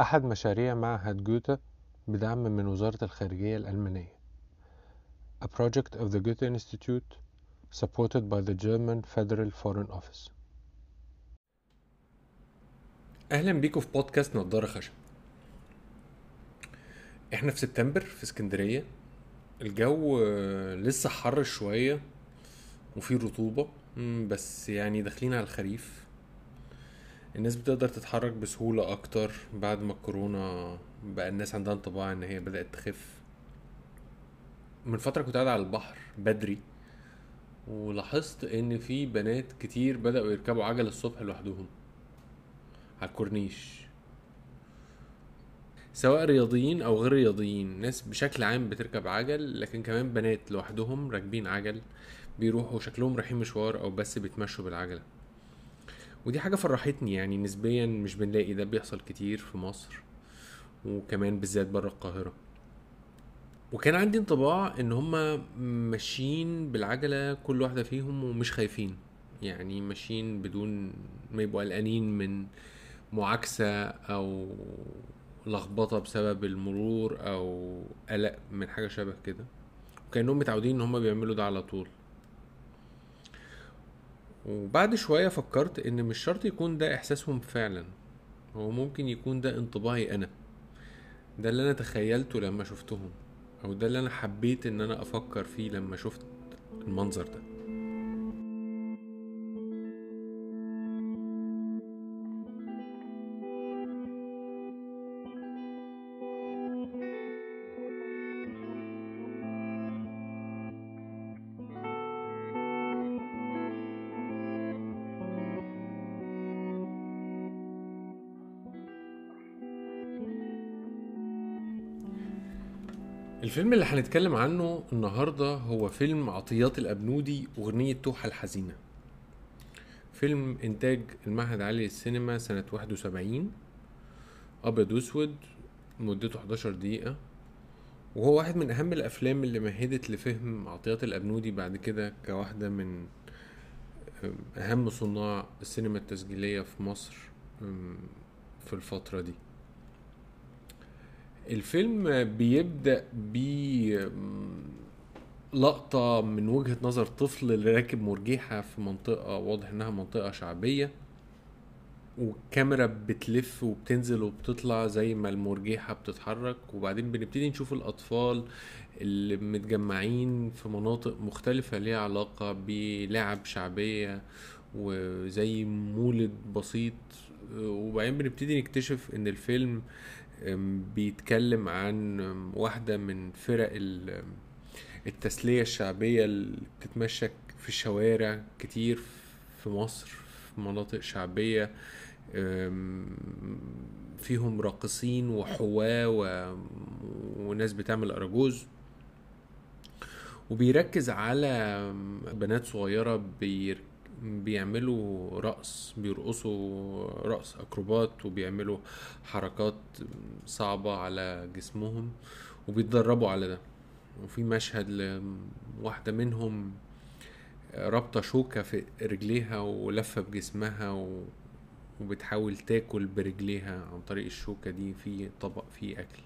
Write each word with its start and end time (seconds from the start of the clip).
أحد 0.00 0.24
مشاريع 0.24 0.74
معهد 0.74 1.24
جوتا 1.24 1.58
بدعم 2.08 2.38
من 2.38 2.66
وزارة 2.66 2.98
الخارجية 3.04 3.56
الألمانية. 3.56 4.16
A 5.44 5.48
project 5.48 5.98
of 5.98 6.12
the 6.12 6.20
Goethe 6.20 6.42
Institute 6.42 7.16
supported 7.70 8.28
by 8.28 8.40
the 8.40 8.54
German 8.54 9.02
Federal 9.02 9.50
Foreign 9.50 9.88
Office. 9.90 10.30
أهلا 13.32 13.52
بيكم 13.52 13.80
في 13.80 13.86
بودكاست 13.94 14.36
نضارة 14.36 14.66
خشب. 14.66 14.92
إحنا 17.34 17.52
في 17.52 17.58
سبتمبر 17.58 18.00
في 18.00 18.24
اسكندرية. 18.24 18.84
الجو 19.62 20.20
آه، 20.22 20.74
لسه 20.74 21.08
حر 21.10 21.42
شوية 21.42 22.00
وفي 22.96 23.16
رطوبة 23.16 23.68
مم، 23.96 24.28
بس 24.28 24.68
يعني 24.68 25.02
داخلين 25.02 25.34
على 25.34 25.42
الخريف. 25.42 26.05
الناس 27.36 27.56
بتقدر 27.56 27.88
تتحرك 27.88 28.32
بسهولة 28.32 28.92
أكتر 28.92 29.32
بعد 29.54 29.82
ما 29.82 29.92
الكورونا 29.92 30.78
بقى 31.04 31.28
الناس 31.28 31.54
عندها 31.54 31.72
انطباع 31.72 32.12
إن 32.12 32.22
هي 32.22 32.40
بدأت 32.40 32.66
تخف. 32.72 33.20
من 34.86 34.98
فترة 34.98 35.22
كنت 35.22 35.34
قاعد 35.34 35.46
على 35.46 35.62
البحر 35.62 35.96
بدري 36.18 36.58
ولاحظت 37.68 38.44
إن 38.44 38.78
في 38.78 39.06
بنات 39.06 39.52
كتير 39.60 39.96
بدأوا 39.96 40.30
يركبوا 40.30 40.64
عجل 40.64 40.86
الصبح 40.86 41.22
لوحدهم 41.22 41.66
على 43.00 43.10
الكورنيش. 43.10 43.86
سواء 45.92 46.24
رياضيين 46.24 46.82
أو 46.82 47.02
غير 47.02 47.12
رياضيين 47.12 47.80
ناس 47.80 48.02
بشكل 48.02 48.42
عام 48.42 48.68
بتركب 48.68 49.06
عجل 49.08 49.60
لكن 49.60 49.82
كمان 49.82 50.12
بنات 50.12 50.50
لوحدهم 50.50 51.10
راكبين 51.10 51.46
عجل 51.46 51.80
بيروحوا 52.38 52.80
شكلهم 52.80 53.16
رايحين 53.16 53.36
مشوار 53.36 53.80
أو 53.80 53.90
بس 53.90 54.18
بيتمشوا 54.18 54.64
بالعجلة. 54.64 55.02
ودي 56.26 56.40
حاجة 56.40 56.56
فرحتني 56.56 57.14
يعني 57.14 57.36
نسبيا 57.36 57.86
مش 57.86 58.14
بنلاقي 58.14 58.54
ده 58.54 58.64
بيحصل 58.64 59.00
كتير 59.00 59.38
في 59.38 59.58
مصر 59.58 60.02
وكمان 60.84 61.40
بالذات 61.40 61.66
بره 61.66 61.88
القاهرة. 61.88 62.32
وكان 63.72 63.94
عندي 63.94 64.18
انطباع 64.18 64.74
إن 64.80 64.92
هما 64.92 65.36
ماشيين 65.58 66.72
بالعجلة 66.72 67.34
كل 67.34 67.62
واحدة 67.62 67.82
فيهم 67.82 68.24
ومش 68.24 68.52
خايفين. 68.52 68.96
يعني 69.42 69.80
ماشيين 69.80 70.42
بدون 70.42 70.92
ما 71.32 71.42
يبقوا 71.42 71.62
قلقانين 71.62 72.18
من 72.18 72.46
معاكسة 73.12 73.84
أو 73.86 74.48
لخبطة 75.46 75.98
بسبب 75.98 76.44
المرور 76.44 77.18
أو 77.20 77.82
قلق 78.10 78.36
من 78.52 78.68
حاجة 78.68 78.88
شبه 78.88 79.14
كده. 79.24 79.44
وكأنهم 80.08 80.38
متعودين 80.38 80.76
إن 80.76 80.80
هما 80.80 80.98
بيعملوا 80.98 81.34
ده 81.34 81.44
على 81.44 81.62
طول. 81.62 81.88
وبعد 84.48 84.94
شوية 84.94 85.28
فكرت 85.28 85.78
إن 85.78 86.04
مش 86.04 86.18
شرط 86.18 86.44
يكون 86.44 86.78
ده 86.78 86.94
إحساسهم 86.94 87.40
فعلا 87.40 87.84
هو 88.56 88.70
ممكن 88.70 89.08
يكون 89.08 89.40
ده 89.40 89.58
انطباعي 89.58 90.14
أنا. 90.14 90.28
ده 91.38 91.48
اللي 91.48 91.62
أنا 91.62 91.72
تخيلته 91.72 92.40
لما 92.40 92.64
شفتهم 92.64 93.10
أو 93.64 93.72
ده 93.72 93.86
اللي 93.86 93.98
أنا 93.98 94.10
حبيت 94.10 94.66
إن 94.66 94.80
أنا 94.80 95.02
أفكر 95.02 95.44
فيه 95.44 95.70
لما 95.70 95.96
شفت 95.96 96.20
المنظر 96.86 97.22
ده. 97.22 97.45
الفيلم 123.46 123.72
اللي 123.72 123.84
هنتكلم 123.84 124.34
عنه 124.34 124.84
النهاردة 124.92 125.54
هو 125.54 125.88
فيلم 125.88 126.30
عطيات 126.30 126.78
الأبنودي 126.78 127.48
أغنية 127.58 127.92
توحة 127.92 128.26
الحزينة. 128.26 128.76
فيلم 130.12 130.58
إنتاج 130.64 131.00
المعهد 131.26 131.60
العالي 131.60 131.84
للسينما 131.84 132.38
سنة 132.38 132.64
71 132.72 133.52
أبيض 134.64 134.92
وأسود 134.92 135.36
مدته 136.00 136.38
11 136.38 136.70
دقيقة. 136.70 137.16
وهو 138.16 138.36
واحد 138.36 138.56
من 138.56 138.70
أهم 138.70 138.92
الأفلام 138.92 139.44
اللي 139.44 139.60
مهدت 139.60 140.10
لفهم 140.10 140.68
عطيات 140.68 141.04
الأبنودي 141.04 141.50
بعد 141.50 141.76
كده 141.76 142.14
كواحدة 142.26 142.68
من 142.68 143.06
أهم 144.56 144.90
صناع 144.90 145.46
السينما 145.60 145.98
التسجيلية 145.98 146.60
في 146.60 146.82
مصر 146.82 147.16
في 148.66 148.72
الفترة 148.72 149.20
دي. 149.20 149.34
الفيلم 151.50 152.24
بيبدأ 152.24 153.04
ب 153.12 153.36
لقطة 155.54 156.20
من 156.20 156.48
وجهة 156.48 156.76
نظر 156.82 157.06
طفل 157.06 157.66
راكب 157.74 158.02
مرجيحة 158.02 158.60
في 158.60 158.80
منطقة 158.80 159.36
واضح 159.36 159.68
إنها 159.68 159.90
منطقة 159.90 160.30
شعبية 160.30 160.90
والكاميرا 162.18 162.86
بتلف 162.86 163.62
وبتنزل 163.62 164.22
وبتطلع 164.22 164.86
زي 164.86 165.14
ما 165.14 165.28
المرجيحة 165.28 165.94
بتتحرك. 165.94 166.56
وبعدين 166.74 167.12
بنبتدي 167.12 167.50
نشوف 167.50 167.72
الأطفال 167.72 168.44
اللي 169.00 169.36
متجمعين 169.36 170.50
في 170.50 170.68
مناطق 170.68 171.20
مختلفة 171.20 171.78
ليها 171.78 171.98
علاقة 172.00 172.52
بلعب 172.52 173.44
شعبية 173.44 174.22
وزي 174.74 175.64
مولد 175.64 176.30
بسيط 176.56 176.92
وبعدين 177.54 178.18
بنبتدي 178.18 178.60
نكتشف 178.60 179.14
إن 179.14 179.28
الفيلم 179.28 179.82
بيتكلم 180.94 181.68
عن 181.68 182.20
واحدة 182.54 182.96
من 182.96 183.30
فرق 183.32 183.72
التسلية 185.06 185.62
الشعبية 185.62 186.24
اللي 186.24 186.58
بتتمشى 186.80 187.28
في 187.58 187.68
الشوارع 187.68 188.42
كتير 188.58 189.00
في 189.62 189.68
مصر 189.68 190.06
في 190.06 190.60
مناطق 190.60 191.00
شعبية 191.00 191.70
فيهم 194.18 194.60
راقصين 194.60 195.28
وحواة 195.28 196.08
و... 196.08 196.52
وناس 197.36 197.72
بتعمل 197.72 198.10
أراجوز. 198.10 198.66
وبيركز 200.50 201.10
على 201.10 201.92
بنات 202.32 202.64
صغيرة 202.64 203.24
بير... 203.40 203.78
بيعملوا 204.22 205.40
رقص 205.40 205.94
بيرقصوا 205.96 207.06
رقص 207.28 207.56
أكروبات 207.56 208.26
وبيعملوا 208.26 208.78
حركات 209.24 209.74
صعبة 210.46 210.96
على 210.96 211.48
جسمهم 211.56 212.10
وبيتدربوا 212.68 213.28
على 213.30 213.48
ده 213.48 213.58
وفي 214.24 214.44
مشهد 214.44 214.88
لواحدة 214.90 216.12
منهم 216.12 216.72
رابطة 217.74 218.20
شوكة 218.20 218.62
في 218.62 218.84
رجليها 219.02 219.60
ولفة 219.60 220.20
بجسمها. 220.20 221.06
وبتحاول 222.00 222.56
تاكل 222.56 223.06
برجليها 223.06 223.84
عن 223.92 224.00
طريق 224.08 224.24
الشوكة 224.24 224.70
دي 224.70 224.94
في 224.94 225.28
طبق 225.40 225.64
فيه 225.80 226.00
أكل 226.00 226.18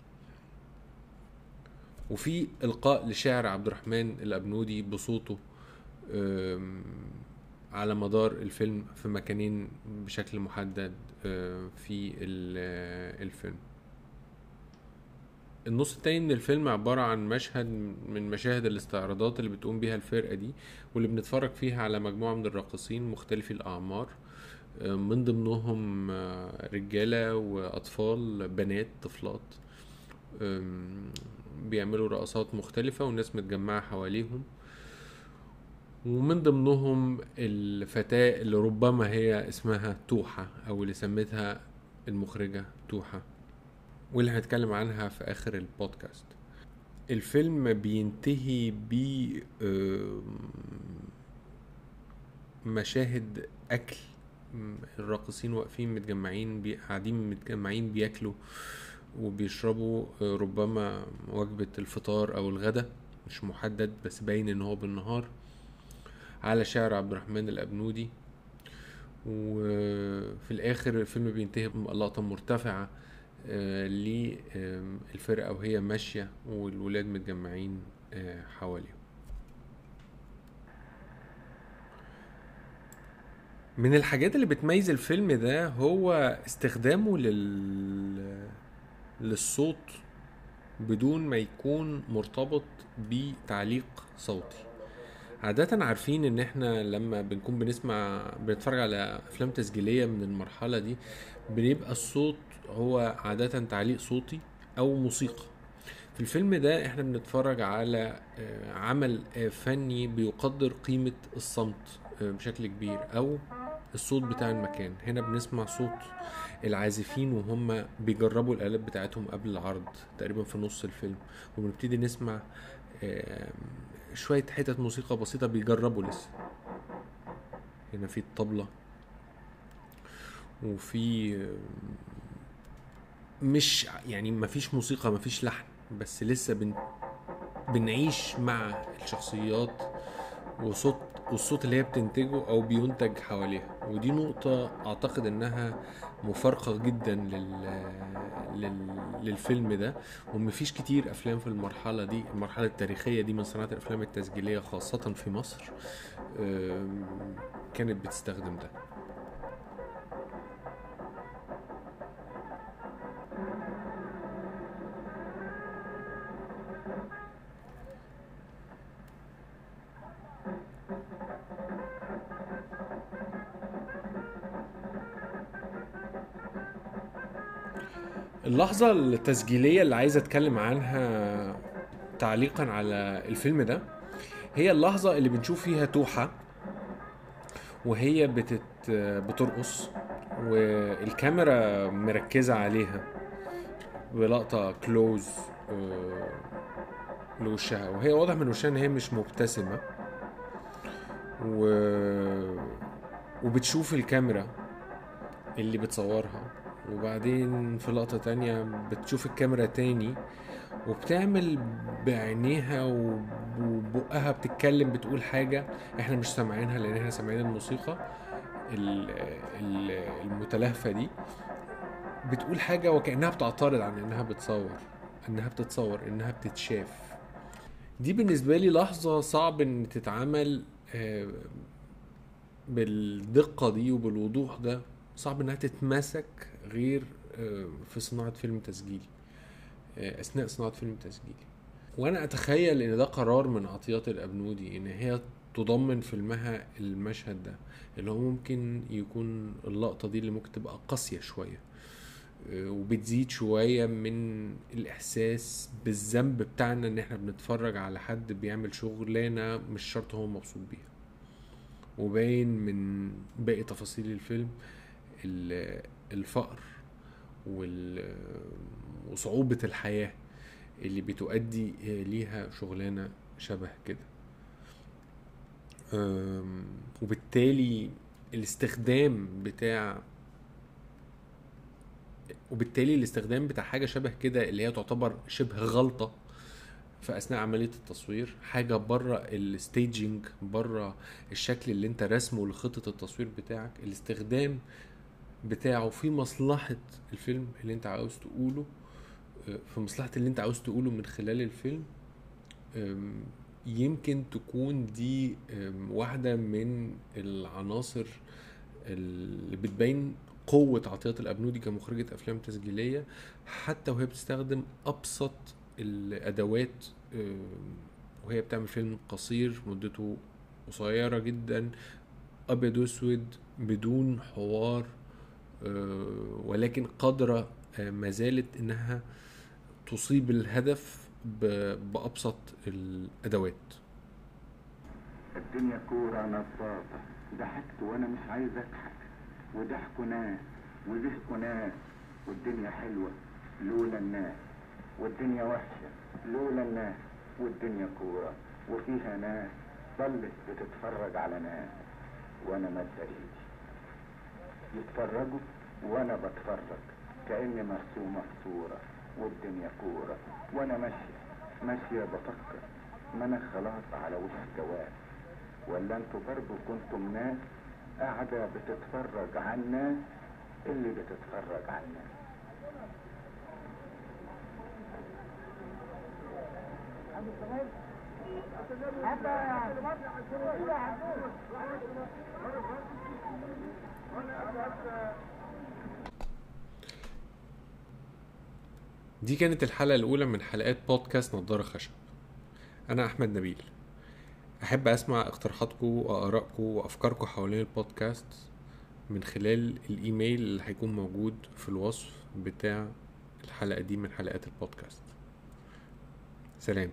وفي 2.11 2.47
إلقاء 2.65 3.09
لشعر 3.09 3.47
عبد 3.47 3.67
الرحمن 3.67 4.11
الأبنودي 4.11 4.83
بصوته 4.83 5.39
على 7.73 7.95
مدار 7.95 8.33
الفيلم 8.33 8.85
في 8.95 9.09
مكانين 9.09 9.69
بشكل 9.87 10.41
محدد 10.41 10.93
في 11.77 12.15
الفيلم. 13.23 13.57
النص 15.67 15.97
التاني 15.97 16.21
من 16.21 16.31
الفيلم 16.31 16.69
عبارة 16.69 17.01
عن 17.01 17.29
مشهد 17.29 17.67
من 18.09 18.31
مشاهد 18.31 18.67
الاستعراضات 18.67 19.39
اللي 19.41 19.51
بتقوم 19.51 19.81
بيها 19.81 19.95
الفرقة 19.95 20.35
دي 20.35 20.51
واللي 20.95 21.09
بنتفرج 21.09 21.51
فيها 21.51 21.83
على 21.83 21.99
مجموعة 21.99 22.35
من 22.35 22.47
الراقصين 22.47 23.11
مختلفي 23.11 23.51
الأعمار 23.51 24.09
من 24.81 25.25
ضمنهم 25.25 26.11
رجالة 26.73 27.37
وأطفال 27.37 28.49
بنات 28.49 28.89
طفلات 29.03 29.41
بيعملوا 31.67 32.09
رقصات 32.09 32.55
مختلفة 32.55 33.05
والناس 33.05 33.37
متجمعة 33.37 33.81
حواليهم. 33.81 34.43
ومن 36.07 36.43
ضمنهم 36.43 37.19
الفتاة 37.39 38.41
اللي 38.43 38.57
ربما 38.57 39.11
هي 39.11 39.49
اسمها 39.49 39.97
توحة 40.09 40.49
أو 40.69 40.83
اللي 40.83 40.95
سمتها 40.95 41.61
المخرجة 42.09 42.65
توحة 42.89 43.23
واللي 44.15 44.31
هنتكلم 44.31 44.73
عنها 44.73 45.09
في 45.09 45.25
آخر 45.25 45.55
البودكاست 45.55 46.25
الفيلم 47.11 47.73
بينتهي 47.73 48.71
ب 48.71 48.95
مشاهد 52.67 53.49
أكل 53.71 53.97
الراقصين 54.99 55.53
واقفين 55.53 55.95
متجمعين. 55.95 56.77
قاعدين 56.89 57.31
متجمعين 57.31 57.93
بياكلوا 57.93 58.33
وبيشربوا 59.21 60.05
ربما 60.23 61.07
وجبة 61.29 61.67
الفطار 61.79 62.37
أو 62.37 62.49
الغدا 62.49 62.91
مش 63.27 63.45
محدد 63.45 63.93
بس 64.05 64.21
باين 64.21 64.49
إن 64.49 64.63
هو 64.63 64.77
بالنهار 64.77 65.25
على 66.43 66.65
شعر 66.65 66.95
عبد 66.95 67.13
الرحمن 67.13 67.49
الأبنودي. 67.49 68.09
وفي 69.27 70.51
الآخر 70.51 71.01
الفيلم 71.01 71.31
بينتهي 71.31 71.69
بلقطة 71.69 72.23
مرتفعة 72.23 72.91
آه، 73.47 73.87
للفرقة 73.87 75.53
وهي 75.53 75.81
ماشية 75.81 76.31
والولاد 76.47 77.07
متجمعين 77.07 77.81
آه، 78.15 78.43
حواليهم. 78.47 78.95
من 83.79 83.95
الحاجات 83.95 84.35
اللي 84.35 84.47
بتميز 84.47 84.91
الفيلم 84.91 85.33
ده 85.33 85.67
هو 85.69 86.13
استخدامه 86.47 87.19
لل 87.19 88.49
للصوت 89.21 89.77
بدون 90.81 91.27
ما 91.27 91.37
يكون 91.37 92.03
مرتبط 92.09 92.63
بتعليق 93.11 93.85
صوتي. 94.19 94.65
عادة 95.43 95.85
عارفين 95.85 96.25
إن 96.25 96.39
إحنا 96.39 96.83
لما 96.83 97.23
بنكون 97.23 97.59
بنسمع 97.59 98.23
بنتفرج 98.41 98.79
على 98.79 99.21
أفلام 99.29 99.51
تسجيلية 99.51 100.07
من 100.07 100.23
المرحلة 100.23 100.79
دي 100.79 100.97
بيبقى 101.51 101.93
الصوت 101.93 102.37
هو 102.69 103.17
عادة 103.19 103.59
تعليق 103.61 103.99
صوتي 103.99 104.41
أو 104.79 104.95
موسيقى. 104.95 105.45
في 106.15 106.21
الفيلم 106.21 106.55
ده 106.55 106.87
إحنا 106.87 107.03
بنتفرج 107.03 107.61
على 107.61 108.21
آه، 108.39 108.73
عمل 108.73 109.23
آه، 109.37 109.49
فني 109.49 110.07
بيقدر 110.07 110.73
قيمة 110.73 111.13
الصمت 111.37 111.99
آه، 112.23 112.31
بشكل 112.31 112.67
كبير 112.67 112.99
أو 113.17 113.39
الصوت 113.95 114.23
بتاع 114.23 114.51
المكان. 114.51 114.93
هنا 115.07 115.21
بنسمع 115.21 115.65
صوت 115.67 115.99
العازفين 116.65 117.33
وهم 117.33 117.85
بيجربوا 118.01 118.55
الآلات 118.55 118.81
بتاعتهم 118.81 119.27
قبل 119.27 119.51
العرض 119.51 119.89
تقريبا 120.19 120.43
في 120.43 120.59
نص 120.59 120.85
الفيلم. 120.85 121.17
وبنبتدي 121.59 121.97
نسمع 121.97 122.41
شوية 124.15 124.47
حتت 124.51 124.81
موسيقى 124.81 125.17
بسيطة 125.17 125.47
بيجربوا 125.47 126.03
لسه. 126.03 126.29
هنا 127.95 128.07
في 128.07 128.21
الطبلة. 128.21 128.67
وفي 130.63 131.37
مش 133.43 133.87
يعني 134.07 134.31
مفيش 134.31 134.75
موسيقى 134.75 135.11
مفيش 135.13 135.45
لحن 135.45 135.65
بس 135.99 136.23
لسه 136.23 136.55
بن 136.55 136.75
بنعيش 137.69 138.37
مع 138.39 138.85
الشخصيات 139.03 139.83
وصوت 140.63 141.01
والصوت 141.31 141.65
اللي 141.65 141.77
هي 141.77 141.83
بتنتجه 141.83 142.49
أو 142.49 142.61
بينتج 142.63 143.19
حواليها. 143.19 143.77
ودي 143.89 144.11
نقطة 144.11 144.71
أعتقد 144.87 145.27
إنها 145.27 145.75
مفارقة 146.25 146.77
جدا 146.77 147.15
لل... 147.15 147.83
لل... 148.55 148.97
للفيلم 149.23 149.73
ده. 149.73 149.95
ومفيش 150.35 150.73
كتير 150.73 151.11
أفلام 151.11 151.39
في 151.39 151.47
المرحلة 151.47 152.05
دي 152.05 152.25
المرحلة 152.35 152.67
التاريخية 152.67 153.23
دي 153.23 153.33
من 153.33 153.45
صناعة 153.45 153.67
الأفلام 153.73 154.03
التسجيلية 154.03 154.59
خاصة 154.59 154.99
في 154.99 155.31
مصر 155.31 155.65
كانت 157.75 158.05
بتستخدم 158.07 158.57
ده. 158.57 158.71
اللحظة 178.47 178.93
التسجيلية 178.93 179.83
اللي 179.83 179.97
عايز 179.97 180.17
أتكلم 180.17 180.59
عنها 180.59 181.57
تعليقا 182.19 182.65
على 182.65 183.23
الفيلم 183.29 183.63
ده 183.63 183.83
هي 184.55 184.71
اللحظة 184.71 185.17
اللي 185.17 185.29
بنشوف 185.29 185.63
فيها 185.63 185.85
توحة 185.85 186.31
وهي 187.85 188.27
بتت 188.27 188.63
بترقص 188.91 189.91
والكاميرا 190.45 191.91
مركزة 191.91 192.55
عليها 192.55 193.05
بلقطة 194.15 194.73
كلوز 194.73 195.29
لوشها. 197.41 197.89
وهي 197.89 198.13
واضح 198.13 198.35
من 198.35 198.49
وشها 198.49 198.69
إن 198.69 198.77
هي 198.77 198.89
مش 198.89 199.13
مبتسمة. 199.13 199.81
و... 201.47 201.65
وبتشوف 203.45 203.95
الكاميرا 203.95 204.47
اللي 205.59 205.79
بتصورها. 205.79 206.43
وبعدين 206.93 207.79
في 207.79 207.93
لقطة 207.93 208.17
تانية 208.19 208.63
بتشوف 208.63 209.27
الكاميرا 209.27 209.67
تاني 209.67 210.15
وبتعمل 210.89 211.59
بعينيها 212.07 212.85
وب- 212.85 213.29
وبقها 213.61 214.33
بتتكلم 214.33 214.91
بتقول 214.93 215.23
حاجة 215.23 215.67
إحنا 216.01 216.17
مش 216.17 216.27
سامعينها 216.29 216.79
لأن 216.79 216.97
إحنا 216.97 217.11
سامعين 217.11 217.41
الموسيقى 217.41 217.99
ال- 218.73 219.11
ال- 219.61 219.91
المتلهفة 220.25 220.91
دي. 220.91 221.09
بتقول 222.33 222.61
حاجة 222.61 222.93
وكأنها 222.93 223.31
بتعترض 223.31 223.81
عن 223.81 223.99
إنها 223.99 224.23
بتصور 224.23 224.71
إنها 225.29 225.49
بتتصور 225.49 226.01
إنها 226.09 226.31
بتتشاف. 226.31 227.01
دي 228.01 228.13
بالنسبة 228.13 228.57
لي 228.57 228.71
لحظة 228.71 229.21
صعب 229.21 229.61
إن 229.61 229.89
تتعمل 229.89 230.63
آه، 230.95 231.29
بالدقة 232.69 233.71
دي 233.71 233.93
وبالوضوح 233.93 234.57
ده. 234.57 234.81
صعب 235.17 235.41
إنها 235.41 235.55
تتمسك 235.55 236.25
غير 236.73 237.03
آه، 237.39 237.67
في 237.89 238.01
صناعة 238.01 238.31
فيلم 238.31 238.59
تسجيلي 238.59 239.01
آه، 239.99 240.21
أثناء 240.21 240.47
صناعة 240.47 240.73
فيلم 240.73 240.95
تسجيلي. 240.95 241.35
وأنا 241.99 242.25
أتخيل 242.25 242.83
إن 242.83 242.97
ده 242.97 243.05
قرار 243.05 243.49
من 243.49 243.67
عطيات 243.67 244.09
الابنودي 244.09 244.77
إن 244.77 244.87
هي 244.87 245.21
تضمن 245.55 246.01
فيلمها 246.01 246.67
المشهد 246.81 247.43
ده 247.43 247.55
اللي 247.99 248.11
هو 248.11 248.19
ممكن 248.19 248.83
يكون 248.91 249.55
اللقطة 249.67 250.09
دي 250.09 250.19
اللي 250.19 250.31
ممكن 250.31 250.53
تبقى 250.53 250.79
قاسية 250.89 251.21
شوية 251.21 251.59
آه، 252.51 252.71
وبتزيد 252.71 253.31
شوية 253.31 253.87
من 253.87 254.49
الإحساس 254.75 255.71
بالذنب 255.85 256.43
بتاعنا 256.43 256.89
إن 256.89 256.99
إحنا 256.99 257.17
بنتفرج 257.17 257.77
على 257.77 257.99
حد 258.01 258.33
بيعمل 258.33 258.75
شغلانة 258.75 259.57
مش 259.57 259.83
شرط 259.83 260.15
هو 260.15 260.27
مبسوط 260.27 260.63
بيها. 260.71 260.81
وباين 261.99 262.49
من 262.49 263.11
باقي 263.39 263.63
تفاصيل 263.63 264.11
الفيلم 264.11 264.49
ال- 265.25 265.83
الفقر 266.13 266.59
وصعوبة 269.11 269.59
الحياة 269.65 270.13
اللي 270.83 271.01
بتؤدي 271.01 271.75
ليها 271.85 272.51
شغلانة 272.51 273.11
شبه 273.39 273.71
كده. 273.87 273.99
وبالتالي 277.03 277.91
الاستخدام 278.35 279.43
بتاع 279.43 280.03
وبالتالي 282.51 282.95
الاستخدام 282.95 283.47
بتاع 283.47 283.65
حاجة 283.65 283.87
شبه 283.87 284.11
كده 284.23 284.49
اللي 284.49 284.63
هي 284.63 284.73
تعتبر 284.73 285.17
شبه 285.29 285.57
غلطة 285.57 286.13
في 287.03 287.17
اثناء 287.19 287.41
عملية 287.41 287.65
التصوير 287.75 288.37
حاجة 288.43 288.77
بره 288.77 289.17
الستيجنج 289.17 290.27
بره 290.43 290.97
الشكل 291.33 291.71
اللي 291.73 291.87
انت 291.87 292.03
رسمه 292.03 292.47
لخطة 292.49 292.89
التصوير 292.89 293.29
بتاعك 293.39 293.71
الاستخدام 293.83 294.59
بتاعه 295.45 295.89
في 295.89 296.11
مصلحة 296.11 296.77
الفيلم 297.13 297.47
اللي 297.63 297.73
انت 297.75 297.87
عاوز 297.87 298.19
تقوله 298.19 298.65
آه، 299.49 299.59
في 299.75 299.81
مصلحة 299.81 300.11
اللي 300.17 300.29
انت 300.29 300.41
عاوز 300.41 300.61
تقوله 300.63 300.91
من 300.91 301.05
خلال 301.05 301.41
الفيلم 301.43 301.85
يمكن 303.67 304.25
تكون 304.31 304.87
دي 304.87 305.37
آم، 305.51 305.91
واحدة 305.91 306.37
من 306.37 306.95
العناصر 307.17 308.07
اللي 308.87 309.57
بتبين 309.57 310.15
قوة 310.47 310.83
عطيات 310.87 311.21
الأبنودي 311.21 311.59
كمخرجة 311.59 312.15
أفلام 312.15 312.39
تسجيلية 312.39 313.05
حتى 313.47 313.91
وهي 313.91 314.07
بتستخدم 314.07 314.63
أبسط 314.87 315.33
الأدوات 315.79 316.87
وهي 318.27 318.41
بتعمل 318.41 318.69
فيلم 318.69 318.99
قصير 319.09 319.63
مدته 319.67 320.17
قصيرة 320.69 321.19
جدا 321.19 321.71
أبيض 322.49 322.77
وأسود 322.79 323.25
بدون 323.59 324.21
حوار. 324.21 324.87
ولكن 326.45 326.87
قادرة 326.99 327.49
آه، 327.81 327.91
ما 327.91 328.11
زالت 328.11 328.57
إنها 328.57 329.01
تصيب 329.87 330.31
الهدف 330.31 331.09
ب- 331.25 331.93
بأبسط 331.93 332.37
الأدوات. 332.67 333.55
الدنيا 335.37 335.81
كورة 335.89 336.27
نصاصة 336.27 337.01
ضحكت 337.39 337.83
وأنا 337.83 338.07
مش 338.07 338.19
عايز 338.29 338.51
أضحك. 338.57 338.93
وضحكوا 339.55 340.05
ناس 340.05 340.39
وزهقوا 340.89 341.37
ناس 341.37 341.73
والدنيا 342.29 342.71
حلوة 342.71 343.11
لولا 343.63 343.99
الناس. 343.99 344.35
والدنيا 344.99 345.45
وحشة 345.45 345.91
لولا 346.33 346.63
الناس. 346.63 346.95
والدنيا 347.41 347.89
كورة 347.99 348.33
وفيها 348.71 349.17
ناس. 349.17 349.51
ضلت 349.99 350.33
بتتفرج 350.49 351.17
على 351.17 351.39
ناس. 351.39 351.69
وأنا 352.47 352.71
مادة 352.71 353.03
ايدي 353.03 353.41
يتفرجوا 354.75 355.39
وأنا 355.83 356.17
بتفرج. 356.17 356.81
كأني 357.29 357.63
مرسومه 357.63 358.21
في 358.21 358.35
صوره 358.45 358.79
والدنيا 359.19 359.71
كورة 359.81 360.17
وأنا 360.53 360.79
ماشية. 360.79 361.21
ماشية 361.63 362.05
بفكر. 362.05 362.59
ما 363.15 363.25
أنا 363.25 363.41
خلاص 363.55 364.03
على 364.05 364.17
وش 364.17 364.31
الجواب 364.53 364.89
ولا 365.69 365.97
أنتوا 365.97 366.21
برضه 366.29 366.55
كنتم 366.69 367.13
ناس 367.13 367.37
قاعدة 368.01 368.47
بتتفرج 368.47 369.37
على 369.37 369.61
الناس؟ 369.61 369.97
اللي 370.67 370.89
بتتفرج 370.89 371.65
على 371.69 371.85
الناس؟ 371.85 372.11
حتى 379.05 379.29
دي 389.23 389.37
كانت 389.37 389.63
الحلقة 389.63 389.95
الأولى 389.95 390.27
من 390.27 390.43
حلقات 390.43 390.79
بودكاست 390.89 391.35
نضارة 391.35 391.63
خشب. 391.63 391.91
أنا 392.91 393.07
أحمد 393.07 393.29
نبيل. 393.29 393.63
أحب 394.63 394.89
أسمع 394.89 395.21
اقتراحاتكم 395.21 395.87
وآرائكم 395.87 396.63
وأفكاركم 396.63 397.27
حوالين 397.27 397.61
البودكاست 397.61 398.27
من 399.11 399.23
خلال 399.23 399.79
الإيميل 399.91 400.41
اللي 400.41 400.63
هيكون 400.67 400.93
موجود 400.93 401.35
في 401.57 401.69
الوصف 401.69 402.11
بتاع 402.37 402.89
الحلقة 403.45 403.81
دي 403.81 403.97
من 403.97 404.11
حلقات 404.13 404.47
البودكاست. 404.47 405.03
سلام. 406.59 406.91